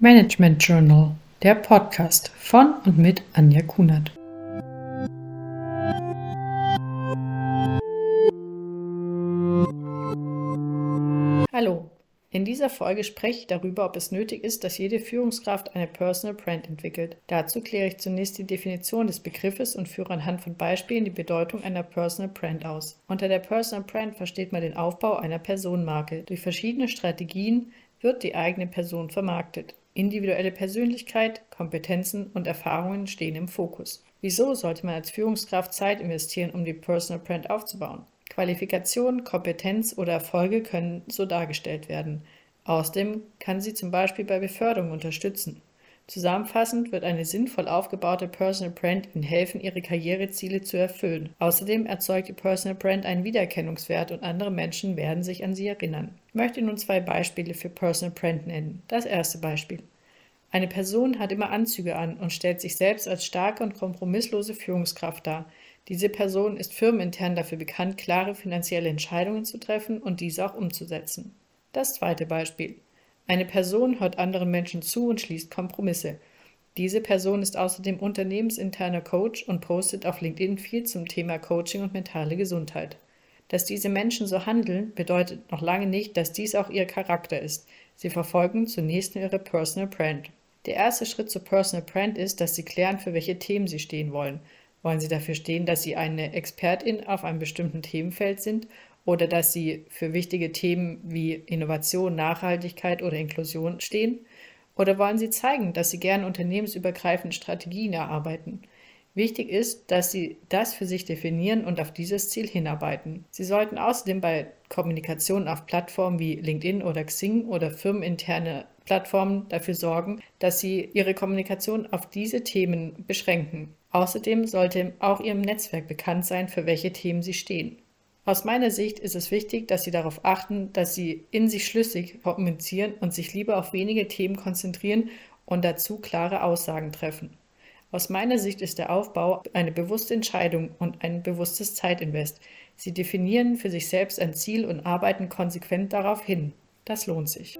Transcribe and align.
Management 0.00 0.62
Journal, 0.62 1.10
der 1.42 1.56
Podcast 1.56 2.28
von 2.28 2.74
und 2.84 2.98
mit 2.98 3.24
Anja 3.32 3.62
Kunert. 3.62 4.12
Hallo, 11.52 11.90
in 12.30 12.44
dieser 12.44 12.70
Folge 12.70 13.02
spreche 13.02 13.40
ich 13.40 13.46
darüber, 13.48 13.86
ob 13.86 13.96
es 13.96 14.12
nötig 14.12 14.44
ist, 14.44 14.62
dass 14.62 14.78
jede 14.78 15.00
Führungskraft 15.00 15.74
eine 15.74 15.88
Personal 15.88 16.36
Brand 16.36 16.68
entwickelt. 16.68 17.16
Dazu 17.26 17.60
kläre 17.60 17.88
ich 17.88 17.98
zunächst 17.98 18.38
die 18.38 18.46
Definition 18.46 19.08
des 19.08 19.18
Begriffes 19.18 19.74
und 19.74 19.88
führe 19.88 20.14
anhand 20.14 20.42
von 20.42 20.54
Beispielen 20.54 21.06
die 21.06 21.10
Bedeutung 21.10 21.64
einer 21.64 21.82
Personal 21.82 22.30
Brand 22.32 22.64
aus. 22.64 23.00
Unter 23.08 23.26
der 23.26 23.40
Personal 23.40 23.84
Brand 23.84 24.14
versteht 24.14 24.52
man 24.52 24.62
den 24.62 24.76
Aufbau 24.76 25.16
einer 25.16 25.40
Personenmarke. 25.40 26.22
Durch 26.22 26.40
verschiedene 26.40 26.86
Strategien 26.86 27.72
wird 28.00 28.22
die 28.22 28.36
eigene 28.36 28.68
Person 28.68 29.10
vermarktet. 29.10 29.74
Individuelle 29.98 30.52
Persönlichkeit, 30.52 31.42
Kompetenzen 31.50 32.28
und 32.28 32.46
Erfahrungen 32.46 33.08
stehen 33.08 33.34
im 33.34 33.48
Fokus. 33.48 34.04
Wieso 34.20 34.54
sollte 34.54 34.86
man 34.86 34.94
als 34.94 35.10
Führungskraft 35.10 35.74
Zeit 35.74 36.00
investieren, 36.00 36.52
um 36.52 36.64
die 36.64 36.72
Personal 36.72 37.24
Brand 37.24 37.50
aufzubauen? 37.50 38.04
Qualifikation, 38.30 39.24
Kompetenz 39.24 39.98
oder 39.98 40.12
Erfolge 40.12 40.62
können 40.62 41.02
so 41.08 41.26
dargestellt 41.26 41.88
werden. 41.88 42.22
Außerdem 42.62 43.22
kann 43.40 43.60
sie 43.60 43.74
zum 43.74 43.90
Beispiel 43.90 44.24
bei 44.24 44.38
Beförderung 44.38 44.92
unterstützen. 44.92 45.62
Zusammenfassend 46.08 46.90
wird 46.90 47.04
eine 47.04 47.26
sinnvoll 47.26 47.68
aufgebaute 47.68 48.28
Personal 48.28 48.72
Brand 48.72 49.14
Ihnen 49.14 49.22
helfen, 49.22 49.60
Ihre 49.60 49.82
Karriereziele 49.82 50.62
zu 50.62 50.78
erfüllen. 50.78 51.34
Außerdem 51.38 51.84
erzeugt 51.84 52.28
die 52.28 52.32
Personal 52.32 52.78
Brand 52.78 53.04
einen 53.04 53.24
Wiedererkennungswert 53.24 54.10
und 54.10 54.22
andere 54.22 54.50
Menschen 54.50 54.96
werden 54.96 55.22
sich 55.22 55.44
an 55.44 55.54
Sie 55.54 55.66
erinnern. 55.66 56.14
Ich 56.28 56.34
möchte 56.34 56.62
nun 56.62 56.78
zwei 56.78 57.00
Beispiele 57.00 57.52
für 57.52 57.68
Personal 57.68 58.14
Brand 58.18 58.46
nennen. 58.46 58.82
Das 58.88 59.04
erste 59.04 59.36
Beispiel. 59.36 59.82
Eine 60.50 60.66
Person 60.66 61.18
hat 61.18 61.30
immer 61.30 61.50
Anzüge 61.50 61.96
an 61.96 62.16
und 62.16 62.32
stellt 62.32 62.62
sich 62.62 62.76
selbst 62.76 63.06
als 63.06 63.26
starke 63.26 63.62
und 63.62 63.74
kompromisslose 63.74 64.54
Führungskraft 64.54 65.26
dar. 65.26 65.44
Diese 65.88 66.08
Person 66.08 66.56
ist 66.56 66.72
firmenintern 66.72 67.36
dafür 67.36 67.58
bekannt, 67.58 67.98
klare 67.98 68.34
finanzielle 68.34 68.88
Entscheidungen 68.88 69.44
zu 69.44 69.60
treffen 69.60 69.98
und 69.98 70.20
diese 70.20 70.46
auch 70.46 70.54
umzusetzen. 70.54 71.34
Das 71.72 71.92
zweite 71.92 72.24
Beispiel. 72.24 72.76
Eine 73.30 73.44
Person 73.44 74.00
hört 74.00 74.18
anderen 74.18 74.50
Menschen 74.50 74.80
zu 74.80 75.08
und 75.08 75.20
schließt 75.20 75.50
Kompromisse. 75.50 76.18
Diese 76.78 77.02
Person 77.02 77.42
ist 77.42 77.58
außerdem 77.58 77.98
unternehmensinterner 77.98 79.02
Coach 79.02 79.42
und 79.42 79.60
postet 79.60 80.06
auf 80.06 80.22
LinkedIn 80.22 80.56
viel 80.56 80.84
zum 80.84 81.06
Thema 81.06 81.38
Coaching 81.38 81.82
und 81.82 81.92
mentale 81.92 82.38
Gesundheit. 82.38 82.96
Dass 83.48 83.66
diese 83.66 83.90
Menschen 83.90 84.26
so 84.26 84.46
handeln, 84.46 84.94
bedeutet 84.94 85.52
noch 85.52 85.60
lange 85.60 85.86
nicht, 85.86 86.16
dass 86.16 86.32
dies 86.32 86.54
auch 86.54 86.70
ihr 86.70 86.86
Charakter 86.86 87.38
ist. 87.38 87.68
Sie 87.96 88.08
verfolgen 88.08 88.66
zunächst 88.66 89.14
nur 89.14 89.24
ihre 89.24 89.38
Personal 89.38 89.88
Brand. 89.88 90.30
Der 90.64 90.76
erste 90.76 91.04
Schritt 91.04 91.30
zur 91.30 91.44
Personal 91.44 91.84
Brand 91.84 92.16
ist, 92.16 92.40
dass 92.40 92.54
Sie 92.54 92.64
klären, 92.64 92.98
für 92.98 93.12
welche 93.12 93.38
Themen 93.38 93.66
Sie 93.66 93.78
stehen 93.78 94.12
wollen. 94.12 94.40
Wollen 94.82 95.00
Sie 95.00 95.08
dafür 95.08 95.34
stehen, 95.34 95.66
dass 95.66 95.82
Sie 95.82 95.96
eine 95.96 96.32
Expertin 96.32 97.06
auf 97.06 97.24
einem 97.24 97.40
bestimmten 97.40 97.82
Themenfeld 97.82 98.40
sind 98.40 98.68
oder 99.08 99.26
dass 99.26 99.54
sie 99.54 99.86
für 99.88 100.12
wichtige 100.12 100.52
Themen 100.52 101.00
wie 101.02 101.32
Innovation, 101.32 102.14
Nachhaltigkeit 102.14 103.02
oder 103.02 103.16
Inklusion 103.16 103.80
stehen? 103.80 104.18
Oder 104.76 104.98
wollen 104.98 105.16
sie 105.16 105.30
zeigen, 105.30 105.72
dass 105.72 105.90
sie 105.90 105.98
gerne 105.98 106.26
unternehmensübergreifende 106.26 107.34
Strategien 107.34 107.94
erarbeiten? 107.94 108.60
Wichtig 109.14 109.48
ist, 109.48 109.90
dass 109.90 110.12
Sie 110.12 110.36
das 110.50 110.74
für 110.74 110.84
sich 110.84 111.06
definieren 111.06 111.64
und 111.64 111.80
auf 111.80 111.90
dieses 111.90 112.28
Ziel 112.28 112.46
hinarbeiten. 112.46 113.24
Sie 113.30 113.44
sollten 113.44 113.78
außerdem 113.78 114.20
bei 114.20 114.48
Kommunikation 114.68 115.48
auf 115.48 115.64
Plattformen 115.64 116.18
wie 116.18 116.34
LinkedIn 116.34 116.82
oder 116.82 117.02
Xing 117.02 117.46
oder 117.46 117.70
firmeninterne 117.70 118.66
Plattformen 118.84 119.46
dafür 119.48 119.74
sorgen, 119.74 120.20
dass 120.38 120.60
Sie 120.60 120.90
Ihre 120.92 121.14
Kommunikation 121.14 121.86
auf 121.86 122.10
diese 122.10 122.44
Themen 122.44 123.06
beschränken. 123.06 123.74
Außerdem 123.90 124.46
sollte 124.46 124.92
auch 124.98 125.20
Ihrem 125.20 125.40
Netzwerk 125.40 125.88
bekannt 125.88 126.26
sein, 126.26 126.48
für 126.48 126.66
welche 126.66 126.92
Themen 126.92 127.22
Sie 127.22 127.34
stehen. 127.34 127.78
Aus 128.28 128.44
meiner 128.44 128.70
Sicht 128.70 128.98
ist 128.98 129.16
es 129.16 129.30
wichtig, 129.30 129.68
dass 129.68 129.84
Sie 129.84 129.90
darauf 129.90 130.22
achten, 130.22 130.70
dass 130.74 130.94
Sie 130.94 131.24
in 131.30 131.48
sich 131.48 131.66
schlüssig 131.66 132.22
kommunizieren 132.22 132.92
und 133.00 133.14
sich 133.14 133.32
lieber 133.32 133.56
auf 133.56 133.72
wenige 133.72 134.06
Themen 134.06 134.36
konzentrieren 134.36 135.08
und 135.46 135.64
dazu 135.64 135.96
klare 135.96 136.42
Aussagen 136.42 136.92
treffen. 136.92 137.38
Aus 137.90 138.10
meiner 138.10 138.38
Sicht 138.38 138.60
ist 138.60 138.76
der 138.76 138.90
Aufbau 138.90 139.42
eine 139.54 139.72
bewusste 139.72 140.12
Entscheidung 140.12 140.72
und 140.78 141.02
ein 141.02 141.22
bewusstes 141.22 141.74
Zeitinvest. 141.74 142.38
Sie 142.76 142.92
definieren 142.92 143.56
für 143.56 143.70
sich 143.70 143.88
selbst 143.88 144.20
ein 144.20 144.34
Ziel 144.34 144.66
und 144.66 144.84
arbeiten 144.84 145.30
konsequent 145.30 145.94
darauf 145.94 146.22
hin. 146.22 146.52
Das 146.84 147.06
lohnt 147.06 147.30
sich. 147.30 147.58